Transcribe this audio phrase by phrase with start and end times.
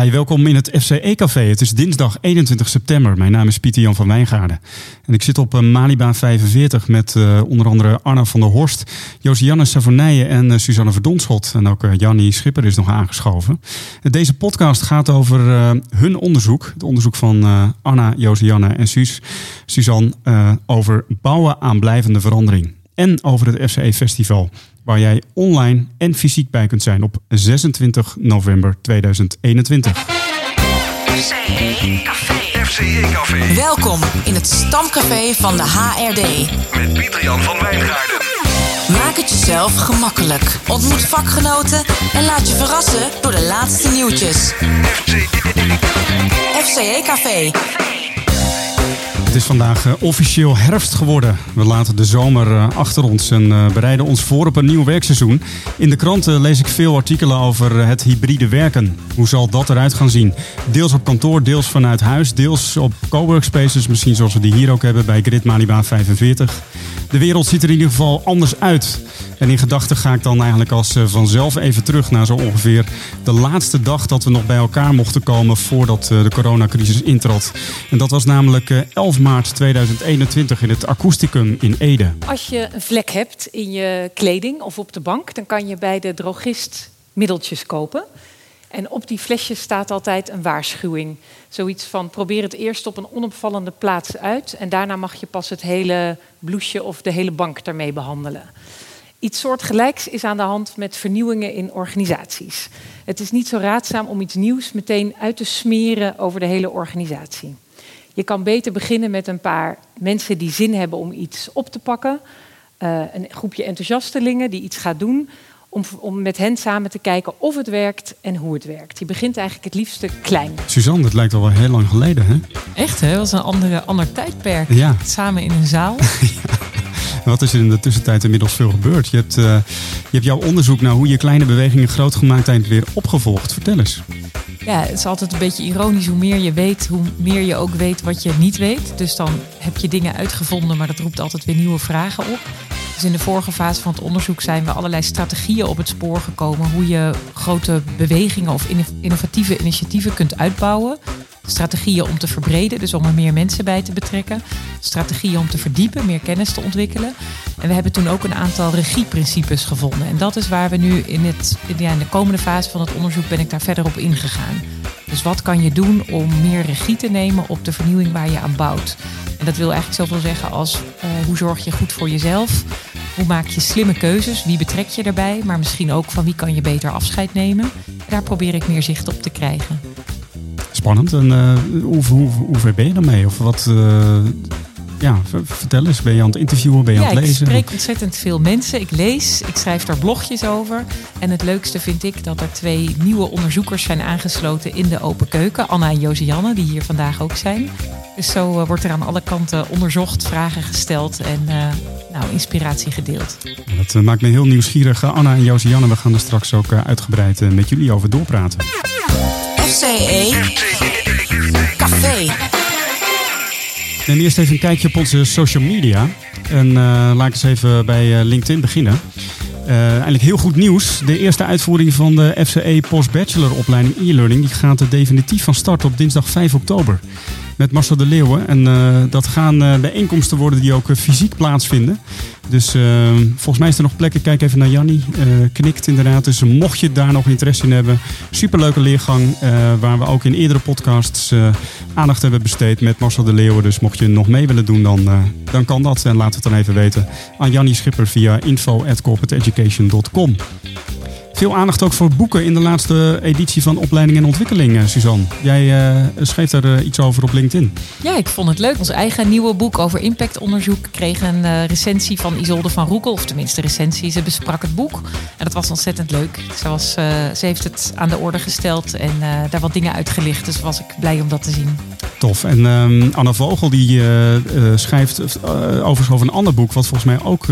[0.00, 1.40] Hi, welkom in het FCE-café.
[1.40, 3.16] Het is dinsdag 21 september.
[3.16, 4.60] Mijn naam is Pieter Jan van Wijngaarden.
[5.04, 8.92] En ik zit op een Malibaan 45 met uh, onder andere Arna van der Horst,
[9.20, 11.52] Josianne Savonijen en uh, Suzanne Verdonschot.
[11.54, 13.60] En ook uh, Jannie Schipper is nog aangeschoven.
[14.02, 15.40] Deze podcast gaat over
[15.96, 16.70] hun onderzoek.
[16.74, 17.44] Het onderzoek van
[17.82, 19.22] Anna, Josianne en Suus,
[19.66, 20.12] Suzanne
[20.66, 22.72] over bouwen aan blijvende verandering.
[22.94, 24.50] En over het FCE-festival
[24.84, 29.98] waar jij online en fysiek bij kunt zijn op 26 november 2021.
[31.06, 32.64] FCE Café.
[32.64, 33.54] FCE Café.
[33.54, 36.50] Welkom in het stamcafé van de HRD.
[36.76, 38.16] Met Pieter-Jan van Wijngaarden.
[38.88, 40.60] Maak het jezelf gemakkelijk.
[40.68, 44.52] Ontmoet vakgenoten en laat je verrassen door de laatste nieuwtjes.
[46.62, 47.50] FCE Café.
[49.34, 51.36] Het is vandaag uh, officieel herfst geworden.
[51.54, 54.84] We laten de zomer uh, achter ons en uh, bereiden ons voor op een nieuw
[54.84, 55.42] werkseizoen.
[55.76, 58.98] In de kranten lees ik veel artikelen over het hybride werken.
[59.14, 60.34] Hoe zal dat eruit gaan zien?
[60.70, 63.86] Deels op kantoor, deels vanuit huis, deels op coworkspaces.
[63.86, 66.62] Misschien zoals we die hier ook hebben bij Grid Malibaan 45.
[67.10, 69.00] De wereld ziet er in ieder geval anders uit.
[69.38, 72.84] En in gedachten ga ik dan eigenlijk als vanzelf even terug naar zo ongeveer
[73.24, 77.52] de laatste dag dat we nog bij elkaar mochten komen voordat de coronacrisis intrad.
[77.90, 82.12] En dat was namelijk 11 maart 2021 in het Akoesticum in Ede.
[82.26, 85.76] Als je een vlek hebt in je kleding of op de bank, dan kan je
[85.76, 88.04] bij de drogist middeltjes kopen.
[88.68, 91.16] En op die flesjes staat altijd een waarschuwing.
[91.48, 95.48] Zoiets van probeer het eerst op een onopvallende plaats uit en daarna mag je pas
[95.48, 98.50] het hele bloesje of de hele bank daarmee behandelen.
[99.24, 102.68] Iets soortgelijks is aan de hand met vernieuwingen in organisaties.
[103.04, 106.70] Het is niet zo raadzaam om iets nieuws meteen uit te smeren over de hele
[106.70, 107.54] organisatie.
[108.14, 111.78] Je kan beter beginnen met een paar mensen die zin hebben om iets op te
[111.78, 112.20] pakken.
[112.78, 115.28] Uh, een groepje enthousiastelingen die iets gaat doen.
[115.68, 118.98] Om, om met hen samen te kijken of het werkt en hoe het werkt.
[118.98, 120.54] Je begint eigenlijk het liefste klein.
[120.66, 122.36] Suzanne, dat lijkt al wel heel lang geleden, hè?
[122.74, 123.08] Echt, hè?
[123.08, 124.72] Dat was een andere, ander tijdperk.
[124.72, 124.96] Ja.
[125.04, 125.96] Samen in een zaal.
[126.20, 126.72] ja.
[127.24, 129.08] Wat is er in de tussentijd inmiddels veel gebeurd?
[129.08, 132.62] Je hebt, uh, je hebt jouw onderzoek naar hoe je kleine bewegingen groot gemaakt zijn
[132.68, 133.52] weer opgevolgd.
[133.52, 134.02] Vertel eens.
[134.64, 136.06] Ja, het is altijd een beetje ironisch.
[136.06, 138.92] Hoe meer je weet, hoe meer je ook weet wat je niet weet.
[138.96, 142.38] Dus dan heb je dingen uitgevonden, maar dat roept altijd weer nieuwe vragen op.
[142.94, 146.20] Dus in de vorige fase van het onderzoek zijn we allerlei strategieën op het spoor
[146.20, 146.70] gekomen.
[146.70, 148.66] Hoe je grote bewegingen of
[149.00, 150.98] innovatieve initiatieven kunt uitbouwen.
[151.46, 154.42] Strategieën om te verbreden, dus om er meer mensen bij te betrekken.
[154.80, 157.14] Strategieën om te verdiepen, meer kennis te ontwikkelen.
[157.60, 160.06] En we hebben toen ook een aantal regieprincipes gevonden.
[160.06, 162.94] En dat is waar we nu in, het, ja, in de komende fase van het
[162.94, 164.62] onderzoek ben ik daar verder op ingegaan.
[165.04, 168.40] Dus wat kan je doen om meer regie te nemen op de vernieuwing waar je
[168.40, 168.96] aan bouwt?
[169.38, 172.64] En dat wil eigenlijk zoveel zeggen als uh, hoe zorg je goed voor jezelf?
[173.14, 174.44] Hoe maak je slimme keuzes?
[174.44, 175.40] Wie betrek je erbij?
[175.44, 177.70] Maar misschien ook van wie kan je beter afscheid nemen?
[178.08, 179.80] Daar probeer ik meer zicht op te krijgen.
[180.84, 181.12] Spannend.
[181.12, 183.26] En uh, hoe, hoe, hoe, ver ben je dan mee?
[183.26, 184.16] Of wat, uh,
[184.98, 186.02] ja, vertel eens.
[186.02, 186.84] Ben je aan het interviewen?
[186.84, 187.46] Ben je ja, aan het lezen?
[187.46, 188.80] ik spreek ontzettend veel mensen.
[188.80, 190.84] Ik lees, ik schrijf daar blogjes over.
[191.18, 195.28] En het leukste vind ik dat er twee nieuwe onderzoekers zijn aangesloten in de open
[195.28, 195.68] keuken.
[195.68, 197.70] Anna en Josianne, die hier vandaag ook zijn.
[198.16, 201.54] Dus zo uh, wordt er aan alle kanten onderzocht, vragen gesteld en uh,
[202.12, 203.36] nou, inspiratie gedeeld.
[203.76, 205.04] Dat uh, maakt me heel nieuwsgierig.
[205.04, 208.58] Anna en Josianne, we gaan er straks ook uitgebreid met jullie over doorpraten.
[209.64, 210.52] FCE
[211.76, 212.32] Café.
[214.06, 216.08] Neem eerst even een kijkje op onze social media.
[216.50, 219.00] En uh, laat eens even bij uh, LinkedIn beginnen.
[219.66, 221.00] Uh, eigenlijk heel goed nieuws.
[221.06, 225.98] De eerste uitvoering van de FCE Post-Bachelor opleiding e-learning die gaat definitief van start op
[225.98, 227.00] dinsdag 5 oktober.
[227.56, 228.48] Met Marcel de Leeuwen.
[228.48, 231.98] En uh, dat gaan uh, bijeenkomsten worden die ook fysiek plaatsvinden.
[232.48, 232.76] Dus
[233.34, 234.22] volgens mij is er nog plekken.
[234.22, 235.04] Kijk even naar Jannie.
[235.52, 236.24] knikt inderdaad.
[236.24, 237.98] Dus mocht je daar nog interesse in hebben.
[238.30, 239.38] Superleuke leergang.
[239.80, 241.34] waar we ook in eerdere podcasts
[241.94, 243.62] aandacht hebben besteed met Marcel de Leeuwen.
[243.62, 245.08] Dus mocht je nog mee willen doen, dan,
[245.50, 246.04] dan kan dat.
[246.04, 250.36] En laat het dan even weten aan Jannie Schipper via info.corporateeducation.com.
[251.44, 255.24] Veel aandacht ook voor boeken in de laatste editie van Opleiding en Ontwikkeling, Suzanne.
[255.42, 257.72] Jij uh, schreef daar uh, iets over op LinkedIn.
[258.02, 258.78] Ja, ik vond het leuk.
[258.78, 263.12] Ons eigen nieuwe boek over impactonderzoek kreeg een uh, recensie van Isolde van Roekel.
[263.12, 265.00] Of tenminste recensie, ze besprak het boek.
[265.36, 266.40] En dat was ontzettend leuk.
[266.56, 266.92] Ze, was,
[267.34, 269.10] ze heeft het aan de orde gesteld en
[269.50, 270.44] daar wat dingen uitgelicht.
[270.44, 271.76] Dus was ik blij om dat te zien.
[272.18, 272.44] Tof.
[272.44, 274.02] En um, Anna Vogel die
[274.74, 275.20] schrijft
[275.82, 276.72] overigens over een ander boek...
[276.72, 277.46] wat volgens mij ook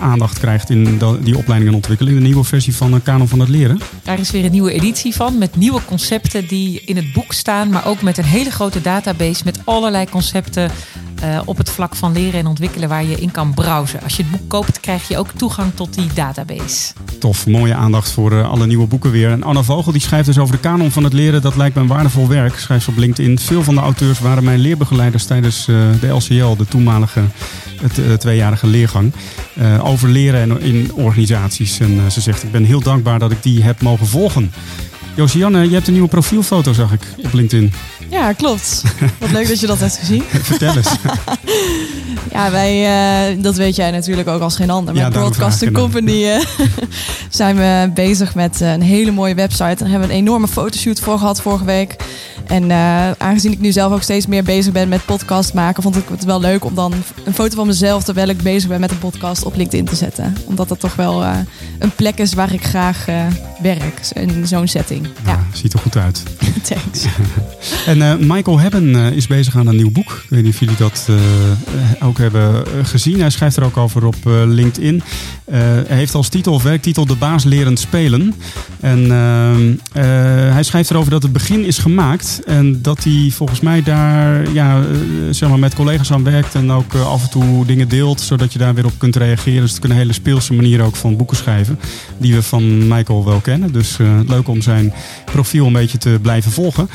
[0.00, 2.16] aandacht krijgt in die opleiding en ontwikkeling.
[2.16, 3.80] De nieuwe versie van Van het Leren.
[4.02, 7.68] Daar is weer een nieuwe editie van met nieuwe concepten die in het boek staan,
[7.68, 10.70] maar ook met een hele grote database met allerlei concepten
[11.20, 14.02] eh, op het vlak van leren en ontwikkelen waar je in kan browsen.
[14.02, 16.92] Als je het boek koopt, krijg je ook toegang tot die database.
[17.18, 19.30] Tof, mooie aandacht voor eh, alle nieuwe boeken weer.
[19.30, 21.42] En Anna Vogel die schrijft dus over de kanon van het leren.
[21.42, 23.38] Dat lijkt me een waardevol werk, schrijft ze op LinkedIn.
[23.38, 27.20] Veel van de auteurs waren mijn leerbegeleiders tijdens eh, de LCL, de toenmalige
[27.80, 29.12] het, eh, tweejarige leergang.
[29.54, 31.80] eh, over leren en in organisaties.
[31.80, 34.52] En eh, ze zegt, ik ben heel dankbaar dat ik die heb mogen volgen.
[35.18, 37.72] Josianne, je hebt een nieuwe profielfoto, zag ik, op LinkedIn.
[38.10, 38.82] Ja, klopt.
[39.18, 40.22] Wat leuk dat je dat hebt gezien.
[40.50, 40.88] Vertel eens.
[42.32, 42.84] Ja, wij,
[43.32, 44.94] eh, dat weet jij natuurlijk ook als geen ander.
[44.94, 46.44] Ja, Met daarom Broadcasting vraag ik het Company eh,
[47.40, 49.74] zijn we bezig met eh, een hele mooie website.
[49.78, 51.96] Daar hebben we een enorme fotoshoot voor gehad vorige week.
[52.48, 55.96] En eh, aangezien ik nu zelf ook steeds meer bezig ben met podcast maken, vond
[55.96, 56.92] ik het wel leuk om dan
[57.24, 60.36] een foto van mezelf terwijl ik bezig ben met een podcast op LinkedIn te zetten.
[60.44, 61.36] Omdat dat toch wel eh,
[61.78, 63.26] een plek is waar ik graag eh,
[63.62, 64.00] werk.
[64.12, 65.07] In zo'n setting.
[65.24, 66.22] Ja, Ja, ziet er goed uit.
[66.68, 67.06] thanks.
[67.86, 70.10] En eh, Michael Hebben eh, is bezig aan een nieuw boek.
[70.10, 73.20] Ik weet niet of jullie dat eh, ook hebben gezien.
[73.20, 74.16] Hij schrijft er ook over op
[74.46, 75.02] LinkedIn.
[75.50, 78.34] Hij heeft als titel of werktitel De baas lerend spelen.
[78.80, 80.04] En ehm, eh,
[80.52, 82.40] hij schrijft erover dat het begin is gemaakt.
[82.46, 84.82] En dat hij volgens mij daar ja,
[85.30, 86.54] zeg maar met collega's aan werkt.
[86.54, 88.20] En ook af en toe dingen deelt.
[88.20, 89.60] Zodat je daar weer op kunt reageren.
[89.60, 91.78] Dus het is een hele speelse manier ook van boeken schrijven.
[92.18, 93.72] Die we van Michael wel kennen.
[93.72, 93.96] Dus
[94.26, 94.92] leuk om zijn
[95.24, 96.88] profiel een beetje te blijven volgen.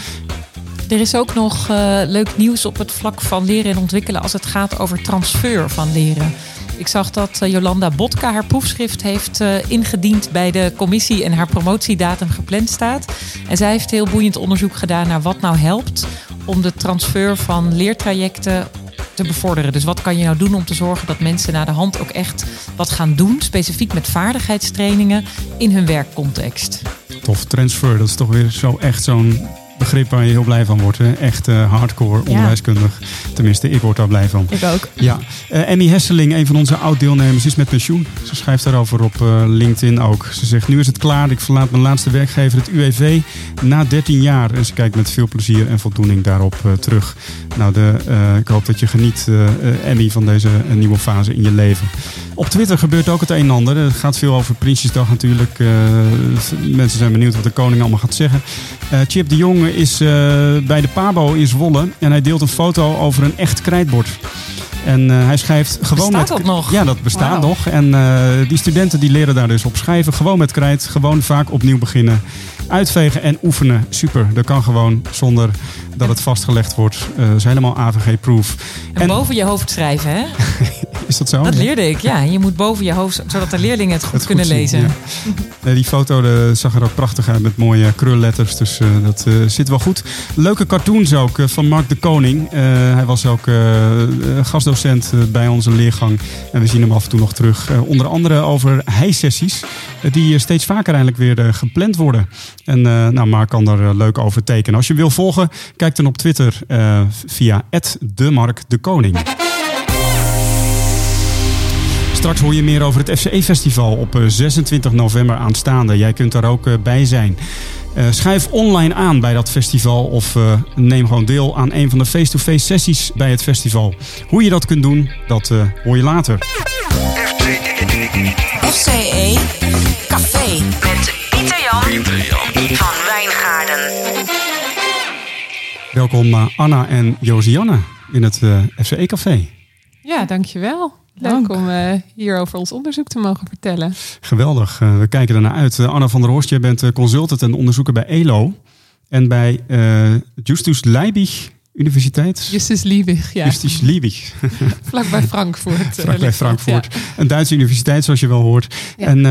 [0.90, 4.34] Er is ook nog eh, leuk nieuws op het vlak van leren en ontwikkelen als
[4.34, 6.34] het gaat over transfer van leren.
[6.78, 11.34] Ik zag dat eh, Jolanda Botka haar proefschrift heeft eh, ingediend bij de commissie en
[11.34, 13.06] haar promotiedatum gepland staat.
[13.48, 16.08] En zij heeft heel boeiend onderzoek gedaan naar wat nou helpt
[16.46, 18.68] om de transfer van leertrajecten
[19.14, 19.72] te bevorderen.
[19.72, 22.10] Dus wat kan je nou doen om te zorgen dat mensen na de hand ook
[22.10, 22.46] echt
[22.76, 25.26] wat gaan doen, specifiek met vaardigheidstrainingen
[25.58, 26.82] in hun werkcontext.
[27.22, 29.48] Tof, transfer, dat is toch weer zo echt zo'n
[29.84, 30.98] begrip waar je heel blij van wordt.
[30.98, 31.14] Hè?
[31.14, 33.00] Echt eh, hardcore, onderwijskundig.
[33.34, 34.48] Tenminste, ik word daar blij van.
[34.50, 34.88] Ik ook.
[34.94, 35.20] Ja,
[35.50, 38.08] Emmy Hesseling, een van onze oud-deelnemers, is met pensioen.
[38.24, 40.28] Ze schrijft daarover op eh, LinkedIn ook.
[40.32, 41.32] Ze zegt, nu is het klaar.
[41.32, 43.20] Ik verlaat mijn laatste werkgever, het UWV,
[43.62, 44.52] na 13 jaar.
[44.52, 47.16] En ze kijkt met veel plezier en voldoening daarop terug.
[47.58, 47.96] Nou, de,
[48.40, 49.28] ik hoop dat je geniet,
[49.86, 51.88] Emmy, van deze nieuwe fase in je leven.
[52.34, 53.78] Op Twitter gebeurt ook het een en ander.
[53.78, 55.58] Het gaat veel over Prinsjesdag natuurlijk.
[56.62, 58.42] Mensen zijn benieuwd wat de koning allemaal gaat zeggen.
[59.08, 60.08] Chip de Jong is eh,
[60.64, 61.88] bij de Pabo in Zwolle.
[62.00, 64.08] En hij deelt een foto over een echt krijtbord.
[64.86, 66.38] En eh, hij schrijft gewoon Bestaat met...
[66.38, 66.72] dat nog?
[66.72, 67.68] Ja, dat bestaat nog.
[67.68, 70.14] En eh, die studenten die leren daar dus op schrijven.
[70.14, 70.86] Gewoon met krijt.
[70.86, 72.22] Gewoon vaak opnieuw beginnen.
[72.68, 73.86] Uitvegen en oefenen.
[73.90, 74.28] Super.
[74.34, 75.50] Dat kan gewoon zonder
[75.96, 76.98] dat het vastgelegd wordt.
[77.18, 78.56] Eh is helemaal AVG-proof.
[78.94, 80.24] En, boven je hoofd schrijven, hè?
[81.08, 81.44] Is dat zo?
[81.44, 82.20] Dat leerde ik, ja.
[82.20, 84.80] Je moet boven je hoofd, zodat de leerlingen het goed kunnen goed zien, lezen.
[84.80, 84.88] ja.
[85.64, 88.58] Nee, die foto eh, zag er ook prachtig uit met mooie krulletters.
[88.58, 90.04] Dus eh, dat eh, zit wel goed.
[90.36, 92.50] Leuke cartoons ook van Mark de Koning.
[92.50, 93.42] Hij was ook
[94.42, 96.20] gastdocent bij onze leergang.
[96.52, 97.70] En we zien hem af en toe nog terug.
[97.86, 99.64] Onder andere over heisessies.
[100.02, 102.30] eh, die steeds vaker eigenlijk weer gepland worden.
[102.66, 104.78] En nou, Mark kan daar leuk over tekenen.
[104.78, 106.60] Als je wil volgen, kijk dan op Twitter
[107.26, 107.62] via
[108.16, 109.18] de Mark de Koning.
[112.24, 115.98] Straks hoor je meer over het FCE-festival op eh, 26 november aanstaande.
[115.98, 117.38] Jij kunt daar ook eh, bij zijn.
[117.94, 122.00] Eh, schrijf online aan bij dat festival of eh, neem gewoon deel aan een van
[122.00, 123.96] de face-to-face sessies bij het festival.
[124.28, 126.38] Hoe je dat kunt doen, dat eh, hoor je later.
[128.62, 129.38] FCE E
[130.08, 132.04] Café met Pieter Jan
[132.76, 133.92] van Wijngaarden.
[135.92, 137.80] Welkom eh, Anna en Josianne
[138.12, 139.48] in het eh, FCE-café.
[140.04, 141.03] Ja, dankjewel.
[141.14, 143.94] Leuk om eh, hier over ons onderzoek te mogen vertellen.
[144.22, 145.80] Geweldig, eh, we kijken ernaar uit.
[145.80, 148.54] Eh, Anna van der Horst, jij bent consultant en onderzoeker bij ELO.
[149.10, 149.60] En bij
[150.44, 152.48] Justus Leibig Universiteit.
[152.52, 153.46] Justus Liebig, ja.
[153.46, 154.34] Justus Liebig.
[154.90, 155.98] Vlakbij Frankfurt.
[155.98, 156.94] eh, Vlakbij Frankfurt.
[156.94, 157.00] ja.
[157.18, 158.76] Een Duitse universiteit, zoals je wel hoort.
[158.98, 159.06] Ja.
[159.08, 159.24] En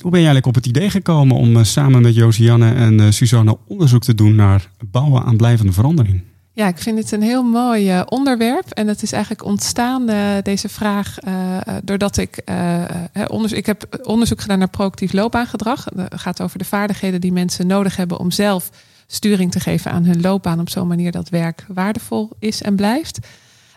[0.00, 4.02] hoe ben je eigenlijk op het idee gekomen om samen met Josianne en Suzanne onderzoek
[4.02, 6.22] te doen naar bouwen aan blijvende verandering?
[6.52, 8.70] Ja, ik vind het een heel mooi eh, onderwerp.
[8.70, 12.42] En het is eigenlijk ontstaan, eh, deze vraag, eh, doordat ik,
[13.26, 15.84] onderzoek, ik heb onderzoek gedaan naar proactief loopbaangedrag.
[15.94, 18.70] Het gaat over de vaardigheden die mensen nodig hebben om zelf
[19.06, 23.18] sturing te geven aan hun loopbaan op zo'n manier dat werk waardevol is en blijft.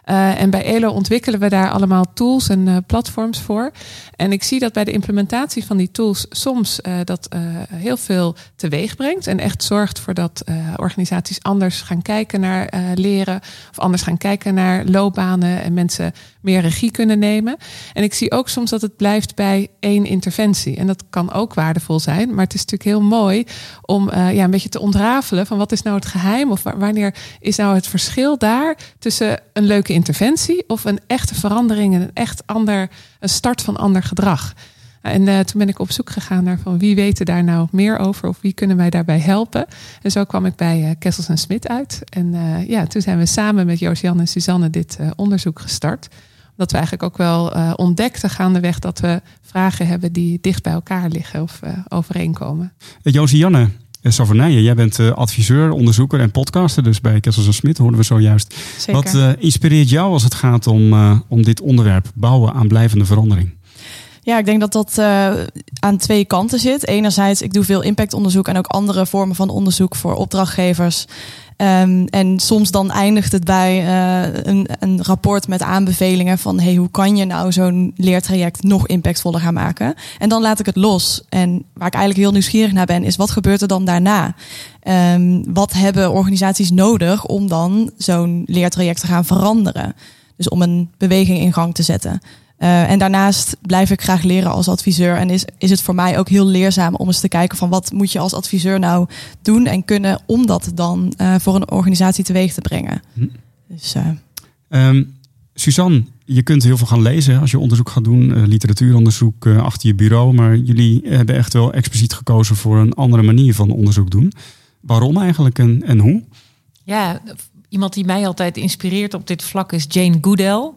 [0.04, 3.72] Eh, en bij ELO ontwikkelen we daar allemaal tools en eh, platforms voor.
[4.16, 7.28] En ik zie dat bij de implementatie van die tools soms eh, dat
[7.70, 9.28] heel veel teweeg brengt.
[9.28, 10.44] En echt zorgt voor dat
[10.76, 13.40] organisaties anders gaan kijken naar leren.
[13.72, 17.58] Of anders gaan kijken naar loopbanen en mensen meer regie kunnen nemen.
[17.94, 20.76] En ik zie ook soms dat het blijft bij één interventie.
[20.78, 22.34] En dat kan ook waardevol zijn.
[22.34, 23.44] Maar het is natuurlijk heel mooi
[23.82, 26.52] om ja, een beetje te ontrafelen van wat is nou het geheim?
[26.52, 31.36] Of wa- wanneer is nou het verschil daar tussen een leuke interventie of een echte
[31.36, 34.54] verandering en een echt ander, een start van ander gedrag.
[35.02, 37.98] En uh, toen ben ik op zoek gegaan naar van wie weten daar nou meer
[37.98, 39.66] over of wie kunnen wij daarbij helpen.
[40.02, 42.02] En zo kwam ik bij uh, Kessels en Smit uit.
[42.10, 46.08] En uh, ja, toen zijn we samen met Josian en Suzanne dit onderzoek gestart.
[46.52, 51.10] Omdat we eigenlijk ook wel ontdekten gaandeweg dat we vragen hebben die dicht bij elkaar
[51.10, 52.74] liggen of overeenkomen.
[53.02, 53.70] Josianne,
[54.12, 56.84] Savernijen, jij bent adviseur, onderzoeker en podcaster.
[56.84, 58.56] Dus bij Kessels en Smit hoorden we zojuist.
[58.78, 58.94] Zeker.
[58.94, 60.94] Wat inspireert jou als het gaat om,
[61.28, 63.54] om dit onderwerp, bouwen aan blijvende verandering?
[64.26, 65.34] Ja, ik denk dat dat uh,
[65.80, 66.88] aan twee kanten zit.
[66.88, 71.06] Enerzijds, ik doe veel impactonderzoek en ook andere vormen van onderzoek voor opdrachtgevers.
[71.58, 76.76] Um, en soms dan eindigt het bij uh, een, een, rapport met aanbevelingen van hey,
[76.76, 79.94] hoe kan je nou zo'n leertraject nog impactvoller gaan maken?
[80.18, 81.24] En dan laat ik het los.
[81.30, 84.36] En waar ik eigenlijk heel nieuwsgierig naar ben, is wat gebeurt er dan daarna?
[85.14, 89.96] Um, wat hebben organisaties nodig om dan zo'n leertraject te gaan veranderen?
[90.38, 92.22] Dus om een beweging in gang te zetten.
[92.64, 95.16] Uh, en daarnaast blijf ik graag leren als adviseur.
[95.16, 97.92] En is, is het voor mij ook heel leerzaam om eens te kijken van wat
[97.92, 99.08] moet je als adviseur nou
[99.42, 103.02] doen en kunnen om dat dan uh, voor een organisatie teweeg te brengen.
[103.14, 103.28] Hm.
[103.68, 104.88] Dus, uh...
[104.88, 105.16] um,
[105.54, 109.96] Suzanne, je kunt heel veel gaan lezen als je onderzoek gaat doen, literatuuronderzoek achter je
[109.96, 110.34] bureau.
[110.34, 114.34] Maar jullie hebben echt wel expliciet gekozen voor een andere manier van onderzoek doen.
[114.80, 116.24] Waarom eigenlijk en, en hoe?
[116.84, 117.22] Ja,
[117.70, 120.72] iemand die mij altijd inspireert op dit vlak is Jane Goodell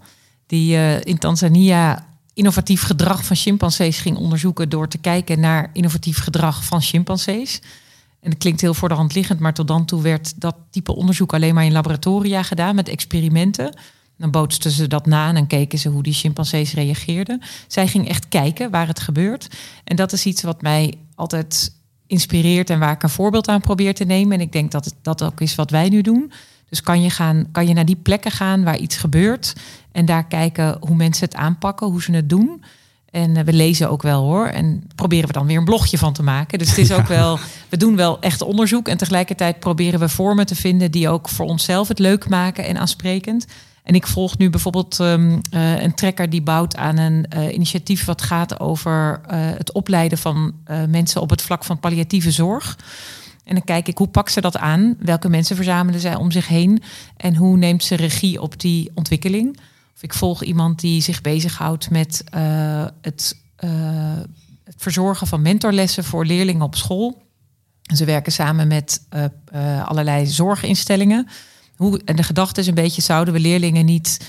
[0.46, 6.18] die uh, in Tanzania innovatief gedrag van chimpansees ging onderzoeken door te kijken naar innovatief
[6.18, 7.60] gedrag van chimpansees.
[8.20, 10.94] En dat klinkt heel voor de hand liggend, maar tot dan toe werd dat type
[10.94, 13.78] onderzoek alleen maar in laboratoria gedaan met experimenten.
[14.18, 17.42] Dan bootsten ze dat na en dan keken ze hoe die chimpansees reageerden.
[17.66, 19.48] Zij ging echt kijken waar het gebeurt.
[19.84, 21.74] En dat is iets wat mij altijd
[22.06, 24.32] inspireert en waar ik een voorbeeld aan probeer te nemen.
[24.32, 26.32] En ik denk dat dat ook is wat wij nu doen.
[26.68, 29.54] Dus kan je, gaan, kan je naar die plekken gaan waar iets gebeurt
[29.96, 32.62] en daar kijken hoe mensen het aanpakken, hoe ze het doen.
[33.10, 34.46] En eh, we lezen ook wel hoor.
[34.46, 36.58] En proberen we dan weer een blogje van te maken.
[36.58, 37.38] Dus het is ook wel,
[37.68, 38.88] we doen wel echt onderzoek.
[38.88, 42.78] En tegelijkertijd proberen we vormen te vinden die ook voor onszelf het leuk maken en
[42.78, 43.46] aansprekend.
[43.82, 48.04] En ik volg nu bijvoorbeeld um, uh, een trekker die bouwt aan een uh, initiatief
[48.04, 50.54] wat gaat over uh, het opleiden van
[50.88, 52.76] mensen op het vlak van palliatieve zorg.
[53.44, 54.96] En dan kijk ik hoe pakt ze dat aan?
[54.98, 56.82] Welke mensen verzamelen zij om zich heen?
[57.16, 59.58] En hoe neemt ze regie op die ontwikkeling?
[59.96, 63.70] Of ik volg iemand die zich bezighoudt met uh, het, uh,
[64.64, 67.22] het, verzorgen van mentorlessen voor leerlingen op school.
[67.82, 69.06] Ze werken samen met
[69.54, 71.28] uh, allerlei zorginstellingen.
[71.76, 74.26] Hoe, en de gedachte is een beetje, zouden we leerlingen niet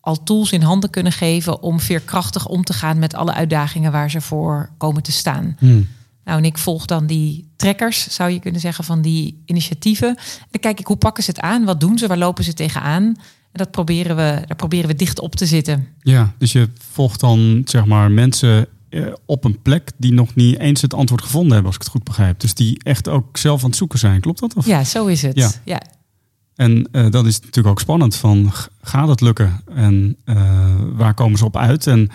[0.00, 4.10] al tools in handen kunnen geven om veerkrachtig om te gaan met alle uitdagingen waar
[4.10, 5.56] ze voor komen te staan?
[5.58, 5.88] Hmm.
[6.24, 10.08] Nou, en ik volg dan die trekkers, zou je kunnen zeggen, van die initiatieven.
[10.08, 12.54] En dan kijk ik hoe pakken ze het aan, wat doen ze, waar lopen ze
[12.54, 13.16] tegenaan.
[13.52, 15.86] En dat proberen we, daar proberen we dicht op te zitten.
[16.00, 20.58] Ja, dus je volgt dan zeg maar mensen eh, op een plek die nog niet
[20.58, 22.40] eens het antwoord gevonden hebben, als ik het goed begrijp.
[22.40, 24.20] Dus die echt ook zelf aan het zoeken zijn.
[24.20, 24.54] Klopt dat?
[24.54, 24.66] Of?
[24.66, 25.36] Ja, zo is het.
[25.36, 25.50] Ja.
[25.64, 25.82] ja.
[26.54, 28.52] En uh, dat is natuurlijk ook spannend van
[28.82, 31.86] gaat het lukken en uh, waar komen ze op uit?
[31.86, 32.10] En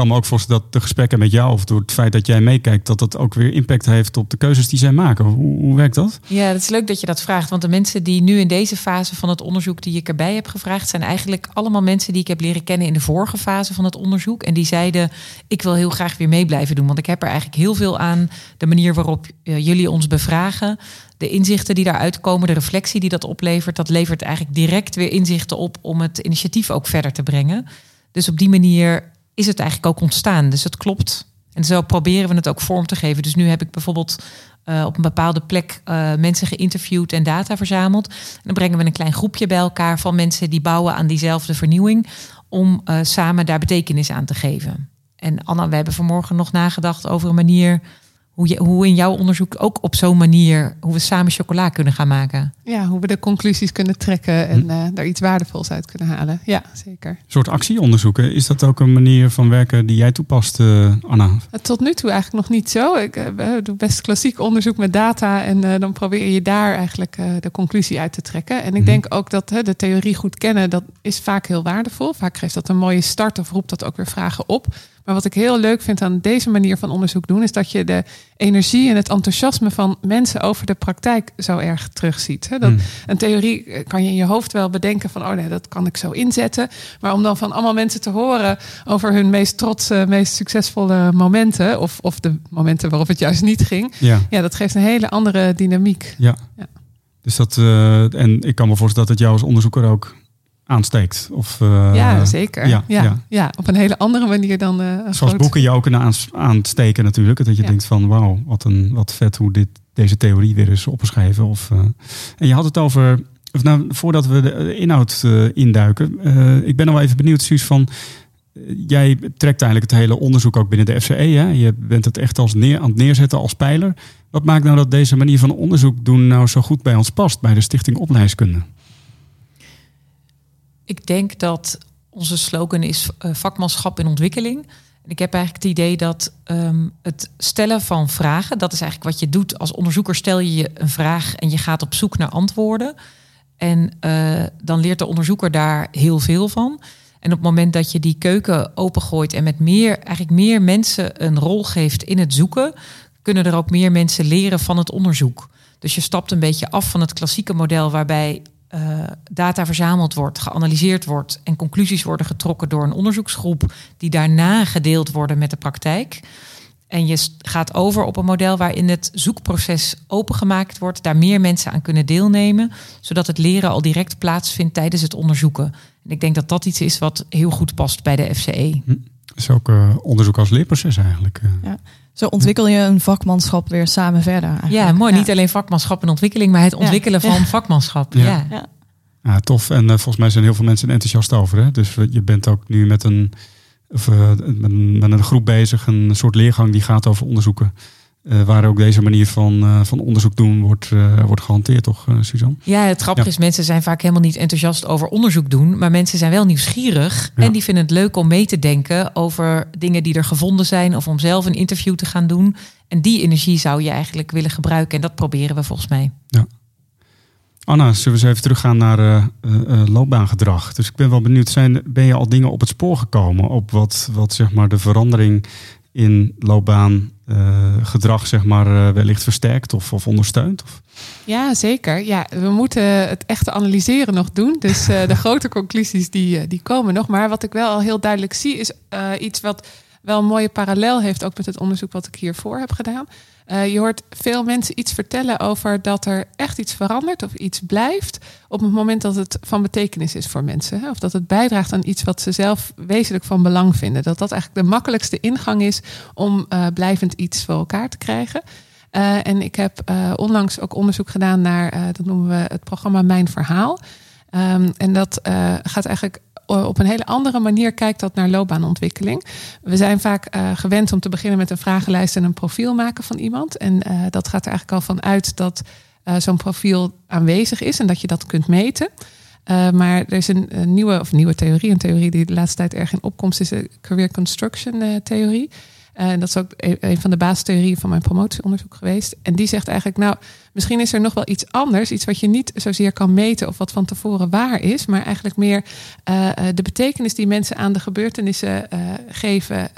[0.00, 2.40] kan me ook voorstellen dat de gesprekken met jou of door het feit dat jij
[2.40, 5.24] meekijkt, dat dat ook weer impact heeft op de keuzes die zij maken.
[5.24, 6.20] Hoe, hoe werkt dat?
[6.26, 7.50] Ja, het is leuk dat je dat vraagt.
[7.50, 10.46] Want de mensen die nu in deze fase van het onderzoek die ik erbij heb
[10.46, 13.84] gevraagd, zijn eigenlijk allemaal mensen die ik heb leren kennen in de vorige fase van
[13.84, 14.42] het onderzoek.
[14.42, 15.10] En die zeiden:
[15.48, 16.86] Ik wil heel graag weer mee blijven doen.
[16.86, 20.78] Want ik heb er eigenlijk heel veel aan de manier waarop uh, jullie ons bevragen.
[21.16, 25.12] De inzichten die daaruit komen, de reflectie die dat oplevert, dat levert eigenlijk direct weer
[25.12, 27.66] inzichten op om het initiatief ook verder te brengen.
[28.12, 30.48] Dus op die manier is het eigenlijk ook ontstaan.
[30.48, 31.28] Dus het klopt.
[31.52, 33.22] En zo proberen we het ook vorm te geven.
[33.22, 34.18] Dus nu heb ik bijvoorbeeld
[34.64, 38.08] uh, op een bepaalde plek uh, mensen geïnterviewd en data verzameld.
[38.08, 41.54] En dan brengen we een klein groepje bij elkaar van mensen die bouwen aan diezelfde
[41.54, 42.06] vernieuwing.
[42.48, 44.90] Om uh, samen daar betekenis aan te geven.
[45.16, 47.80] En Anna, we hebben vanmorgen nog nagedacht over een manier
[48.40, 51.92] hoe, je, hoe in jouw onderzoek ook op zo'n manier, hoe we samen chocola kunnen
[51.92, 52.54] gaan maken.
[52.64, 54.70] Ja, hoe we de conclusies kunnen trekken en hm.
[54.70, 56.40] uh, daar iets waardevols uit kunnen halen.
[56.44, 57.10] Ja, zeker.
[57.10, 58.34] Een soort actieonderzoeken.
[58.34, 61.30] Is dat ook een manier van werken die jij toepast, uh, Anna?
[61.62, 62.96] Tot nu toe eigenlijk nog niet zo.
[62.96, 63.26] Ik uh,
[63.62, 68.12] doe best klassiek onderzoek met data en dan probeer je daar eigenlijk de conclusie uit
[68.12, 68.62] te trekken.
[68.62, 68.84] En ik hm.
[68.84, 72.12] denk ook dat de theorie goed kennen, dat is vaak heel waardevol.
[72.12, 74.66] Vaak geeft dat een mooie start of roept dat ook weer vragen op.
[75.10, 77.84] Maar wat ik heel leuk vind aan deze manier van onderzoek doen, is dat je
[77.84, 78.04] de
[78.36, 82.48] energie en het enthousiasme van mensen over de praktijk zo erg terugziet.
[82.50, 82.78] Dat, hmm.
[83.06, 85.86] Een theorie eh, kan je in je hoofd wel bedenken van, oh nee, dat kan
[85.86, 86.68] ik zo inzetten.
[87.00, 91.80] Maar om dan van allemaal mensen te horen over hun meest trotse, meest succesvolle momenten,
[91.80, 95.08] of, of de momenten waarop het juist niet ging, ja, ja dat geeft een hele
[95.08, 96.14] andere dynamiek.
[96.18, 96.36] Ja.
[96.56, 96.66] ja.
[97.22, 100.14] Dus dat, uh, en ik kan me voorstellen dat het jou als onderzoeker ook
[100.70, 101.28] aansteekt.
[101.32, 102.66] Of, eh, ja, zeker.
[102.68, 103.18] ja, Ja, ja.
[103.28, 103.52] ja.
[103.58, 107.04] op een hele andere manier dan een Zoals groot- boeken je ook kunnen aans- aansteken
[107.04, 107.44] natuurlijk.
[107.44, 107.68] Dat je Ja.
[107.68, 111.44] denkt van wauw, wat, een, wat vet hoe dit, deze theorie weer is opgeschreven.
[111.44, 111.78] Of, eh,
[112.38, 113.20] en je had het over,
[113.52, 115.24] of nou, voordat we de inhoud
[115.54, 116.18] induiken.
[116.66, 117.88] ik ben wel even benieuwd, Suus, van...
[118.86, 121.14] Jij trekt eigenlijk het hele onderzoek ook binnen de FCE.
[121.14, 121.48] Hè?
[121.50, 123.94] Je bent het echt als neer, aan het neerzetten als pijler.
[124.30, 127.40] Wat maakt nou dat deze manier van onderzoek doen nou zo goed bij ons past,
[127.40, 128.58] bij de Stichting Opleidskunde?
[130.90, 131.78] Ik denk dat
[132.08, 134.66] onze slogan is eh, vakmanschap in ontwikkeling.
[135.02, 139.10] En ik heb eigenlijk het idee dat ehm, het stellen van vragen, dat is eigenlijk
[139.10, 140.14] wat je doet als onderzoeker.
[140.14, 142.94] Stel je een vraag en je gaat op zoek naar antwoorden.
[143.56, 146.80] En eh, dan leert de onderzoeker daar heel veel van.
[147.20, 151.24] En op het moment dat je die keuken opengooit en met meer, eigenlijk meer mensen
[151.24, 152.72] een rol geeft in het zoeken,
[153.22, 155.48] kunnen er ook meer mensen leren van het onderzoek.
[155.78, 158.80] Dus je stapt een beetje af van het klassieke model waarbij eh,
[159.30, 165.10] data verzameld wordt, geanalyseerd wordt en conclusies worden getrokken door een onderzoeksgroep die daarna gedeeld
[165.10, 166.20] worden met de praktijk.
[166.86, 171.72] En je gaat over op een model waarin het zoekproces opengemaakt wordt, daar meer mensen
[171.72, 175.64] aan kunnen deelnemen, zodat het leren al direct plaatsvindt tijdens het onderzoeken.
[176.04, 178.34] En ik denk dat dat iets is wat heel goed past bij de.
[178.34, 178.82] FCE.
[179.24, 181.40] Dat is ook eh, onderzoek als leerproces eigenlijk.
[181.62, 181.72] eh.
[182.20, 184.48] Zo ontwikkel je een vakmanschap weer samen verder.
[184.50, 184.72] eigenlijk.
[184.72, 185.12] Ja, mooi.
[185.12, 187.30] Niet alleen vakmanschap en ontwikkeling, maar het ontwikkelen Ja.
[187.34, 188.14] van vakmanschap.
[188.14, 188.22] Ja.
[188.24, 188.46] Ja.
[188.50, 188.66] Ja.
[189.22, 189.70] Ja, tof.
[189.70, 191.58] En eh, volgens mij zijn heel veel mensen er enthousiast over.
[191.64, 191.70] Hè?
[191.70, 193.32] Dus je bent ook nu met een,
[193.88, 197.74] of, eh, met, een- met een groep bezig, een soort leergang die gaat over onderzoeken.
[198.30, 202.06] Eh, waar ook deze manier van, eh, van onderzoek doen wordt, eh, wordt gehanteerd, toch,
[202.20, 202.56] Suzanne?
[202.62, 203.32] Ja, het grappige Ja.
[203.32, 205.78] is, mensen zijn vaak helemaal niet enthousiast over onderzoek doen.
[205.78, 207.32] Maar mensen zijn wel nieuwsgierig.
[207.36, 207.42] Ja.
[207.42, 210.96] En die vinden het leuk om mee te denken over dingen die er gevonden zijn.
[210.96, 212.56] Of om zelf een interview te gaan doen.
[212.88, 214.96] En die energie zou je eigenlijk willen gebruiken.
[214.96, 216.10] En dat proberen we volgens mij.
[217.64, 219.30] Anna, zullen we eens even teruggaan naar
[219.84, 220.72] loopbaangedrag?
[220.72, 223.70] Dus ik ben wel benieuwd, zijn, ben je al dingen op het spoor gekomen op
[223.70, 225.46] wat, wat zeg maar, de verandering
[225.92, 226.34] in
[227.30, 230.62] loopbaangedrag zeg maar, eh, wellicht versterkt of, of ondersteunt?
[230.62, 230.80] Of?
[231.24, 232.04] Ja, zeker.
[232.04, 234.56] Ja, we moeten het echte analyseren nog doen.
[234.58, 237.06] Dus eh, de grote conclusies die, eh, die komen nog.
[237.06, 239.66] Maar wat ik wel al heel duidelijk zie, is eh, iets wat
[240.02, 243.06] wel een mooie parallel heeft, ook met het onderzoek wat ik hiervoor heb gedaan.
[243.50, 247.60] Eh, je hoort veel mensen iets vertellen over dat er echt iets verandert of iets
[247.66, 250.80] blijft op het moment dat het van betekenis is voor mensen.
[250.80, 250.90] Hè?
[250.90, 254.02] Of dat het bijdraagt aan iets wat ze zelf wezenlijk van belang vinden.
[254.02, 255.80] Dat dat eigenlijk de makkelijkste ingang is
[256.14, 258.42] om eh, blijvend iets voor elkaar te krijgen.
[258.90, 263.28] Eh, en ik heb onlangs ook onderzoek gedaan naar, dat noemen we het programma Mijn
[263.28, 263.78] Verhaal.
[264.30, 265.20] Ehm, en dat
[265.62, 266.20] gaat eigenlijk
[266.56, 269.24] op een hele andere manier kijkt dat naar loopbaanontwikkeling.
[269.62, 273.04] We zijn vaak eh, gewend om te beginnen met een vragenlijst en een profiel maken
[273.04, 273.56] van iemand.
[273.56, 275.62] En eh, dat gaat er eigenlijk al van uit dat
[276.02, 278.88] eh, zo'n profiel aanwezig is en dat je dat kunt meten.
[279.72, 282.92] Maar er is een, nieuwe, of nieuwe theorie, een theorie die de laatste tijd erg
[282.92, 285.50] in opkomst is, de career construction theorie.
[285.92, 289.16] En dat is ook een, een van de basistheorieën van mijn promotieonderzoek geweest.
[289.22, 290.16] En die zegt eigenlijk, nou,
[290.52, 291.90] misschien is er nog wel iets anders.
[291.90, 294.86] Iets wat je niet zozeer kan meten of wat van tevoren waar is.
[294.86, 295.64] Maar eigenlijk meer
[296.10, 299.68] uh, de betekenis die mensen aan de gebeurtenissen uh, geven.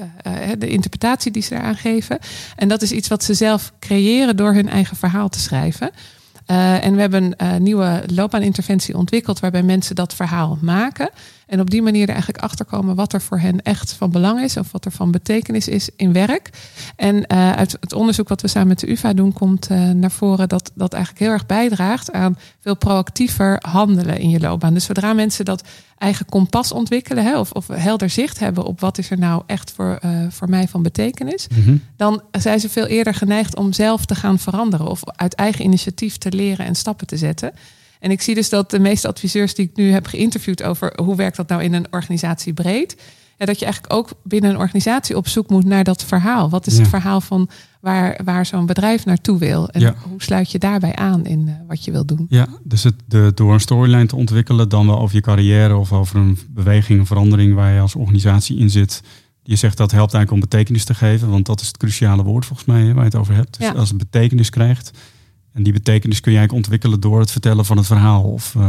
[0.58, 2.18] de interpretatie die ze eraan geven.
[2.56, 5.90] En dat is iets wat ze zelf creëren door hun eigen verhaal te schrijven.
[6.46, 11.10] En we hebben een nieuwe loopbaaninterventie ontwikkeld waarbij mensen dat verhaal maken.
[11.46, 14.40] En op die manier er eigenlijk achter komen wat er voor hen echt van belang
[14.40, 16.50] is of wat er van betekenis is in werk.
[16.96, 20.48] En uh, uit het onderzoek wat we samen met de UVA doen, komt naar voren
[20.48, 24.74] dat dat eigenlijk heel erg bijdraagt aan veel proactiever handelen in je loopbaan.
[24.74, 28.98] Dus zodra mensen dat eigen kompas ontwikkelen hè, of, of helder zicht hebben op wat
[28.98, 31.82] is er nou echt voor, voor mij van betekenis, mm-hmm.
[31.96, 36.18] dan zijn ze veel eerder geneigd om zelf te gaan veranderen of uit eigen initiatief
[36.18, 37.52] te leren en stappen te zetten.
[38.02, 41.16] En ik zie dus dat de meeste adviseurs die ik nu heb geïnterviewd over hoe
[41.16, 42.96] werkt dat nou in een organisatie breed,
[43.38, 46.50] ja, dat je eigenlijk ook binnen een organisatie op zoek moet naar dat verhaal.
[46.50, 46.80] Wat is ja.
[46.80, 47.48] het verhaal van
[47.80, 49.68] waar, waar zo'n bedrijf naartoe wil?
[49.68, 49.94] En ja.
[50.08, 52.26] hoe sluit je daarbij aan in uh, wat je wil doen?
[52.28, 55.92] Ja, dus het, de, door een storyline te ontwikkelen, dan wel over je carrière of
[55.92, 59.02] over een beweging, een verandering waar je als organisatie in zit.
[59.42, 62.46] Je zegt dat helpt eigenlijk om betekenis te geven, want dat is het cruciale woord
[62.46, 63.58] volgens mij waar je het over hebt.
[63.58, 64.90] Dus als het betekenis krijgt,
[65.52, 68.22] en die betekenis kun je eigenlijk ontwikkelen door het vertellen van het verhaal.
[68.22, 68.62] Of, uh,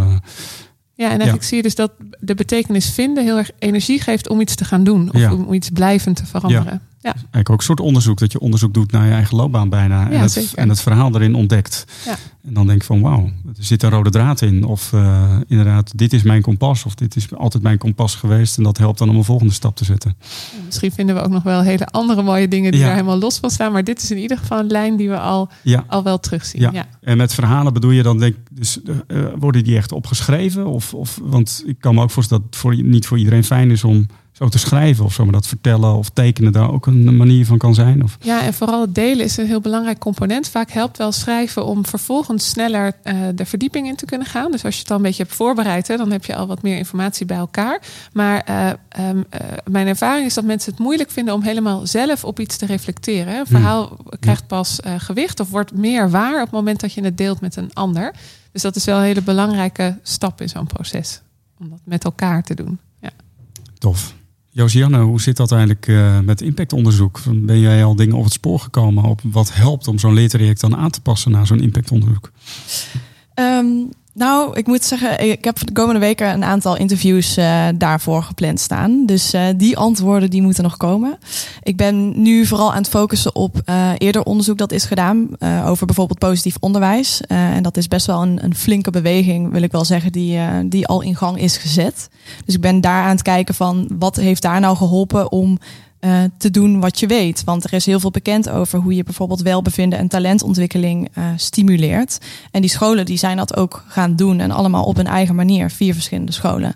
[0.93, 1.47] ja, en eigenlijk ja.
[1.47, 4.83] zie je dus dat de betekenis vinden heel erg energie geeft om iets te gaan
[4.83, 5.13] doen.
[5.13, 5.33] Of ja.
[5.33, 6.81] om iets blijvend te veranderen.
[7.11, 10.05] Eigenlijk ook een soort onderzoek, dat je onderzoek doet naar je eigen loopbaan bijna.
[10.09, 11.85] en, Ja, het, en het verhaal erin ontdekt.
[12.05, 12.15] Ja.
[12.43, 14.63] En dan denk ik van wauw, er zit een rode draad in.
[14.63, 16.85] Of eh, inderdaad, dit is mijn kompas.
[16.85, 18.57] Of dit is altijd mijn kompas geweest.
[18.57, 20.17] En dat helpt dan om een volgende stap te zetten.
[20.65, 22.85] Misschien vinden we ook nog wel hele andere mooie dingen die Ja.
[22.85, 23.71] daar helemaal los van staan.
[23.71, 25.83] Maar dit is in ieder geval een lijn die we al, Ja.
[25.87, 26.61] al wel terugzien.
[26.61, 26.69] Ja.
[26.73, 26.85] Ja.
[27.01, 30.65] En met verhalen bedoel je dan, denk dus, eh, eh, worden die echt opgeschreven?
[30.67, 33.71] Of, of, want ik kan me ook voorstellen dat het voor, niet voor iedereen fijn
[33.71, 35.23] is om zo te schrijven of zo.
[35.23, 38.03] Maar dat vertellen of tekenen daar ook een manier van kan zijn.
[38.03, 40.49] Of, Ja, en vooral het delen is een heel belangrijk component.
[40.49, 44.51] Vaak helpt wel schrijven om vervolgens sneller eh, de verdieping in te kunnen gaan.
[44.51, 46.61] Dus als je het al een beetje hebt voorbereid, hè, dan heb je al wat
[46.61, 47.81] meer informatie bij elkaar.
[48.13, 52.23] Maar eh, ehm, eh, mijn ervaring is dat mensen het moeilijk vinden om helemaal zelf
[52.23, 53.39] op iets te reflecteren.
[53.39, 57.17] Een verhaal krijgt pas gewicht of wordt meer waar op het moment dat je het
[57.17, 58.13] deelt met een ander.
[58.51, 61.21] Dus dat is wel een hele belangrijke stap in zo'n proces.
[61.59, 62.79] Om dat met elkaar te doen.
[63.01, 63.09] Ja.
[63.77, 64.13] Tof.
[64.55, 67.19] Josianne, hoe zit dat eigenlijk eh, met impactonderzoek?
[67.33, 70.75] Ben jij al dingen op het spoor gekomen op wat helpt om zo'n leertraject dan
[70.75, 72.31] aan te passen naar zo'n impactonderzoek?
[73.33, 73.65] Ehm,
[74.15, 78.59] nou, ik moet zeggen, ik heb de komende weken een aantal interviews eh, daarvoor gepland
[78.59, 79.05] staan.
[79.05, 81.17] Dus eh, die antwoorden die moeten nog komen.
[81.63, 85.29] Ik ben nu vooral aan het focussen op eh, eerder onderzoek dat is gedaan
[85.65, 87.21] over bijvoorbeeld positief onderwijs.
[87.27, 90.87] En dat is best wel een, een flinke beweging, wil ik wel zeggen, die, die
[90.87, 92.09] al in gang is gezet.
[92.45, 95.59] Dus ik ben daar aan het kijken van wat heeft daar nou geholpen om
[96.03, 97.43] eh, te doen wat je weet.
[97.43, 102.17] Want er is heel veel bekend over hoe je bijvoorbeeld welbevinden en talentontwikkeling eh, stimuleert.
[102.51, 105.69] En die scholen die zijn dat ook gaan doen en allemaal op hun eigen manier,
[105.69, 106.75] vier verschillende scholen.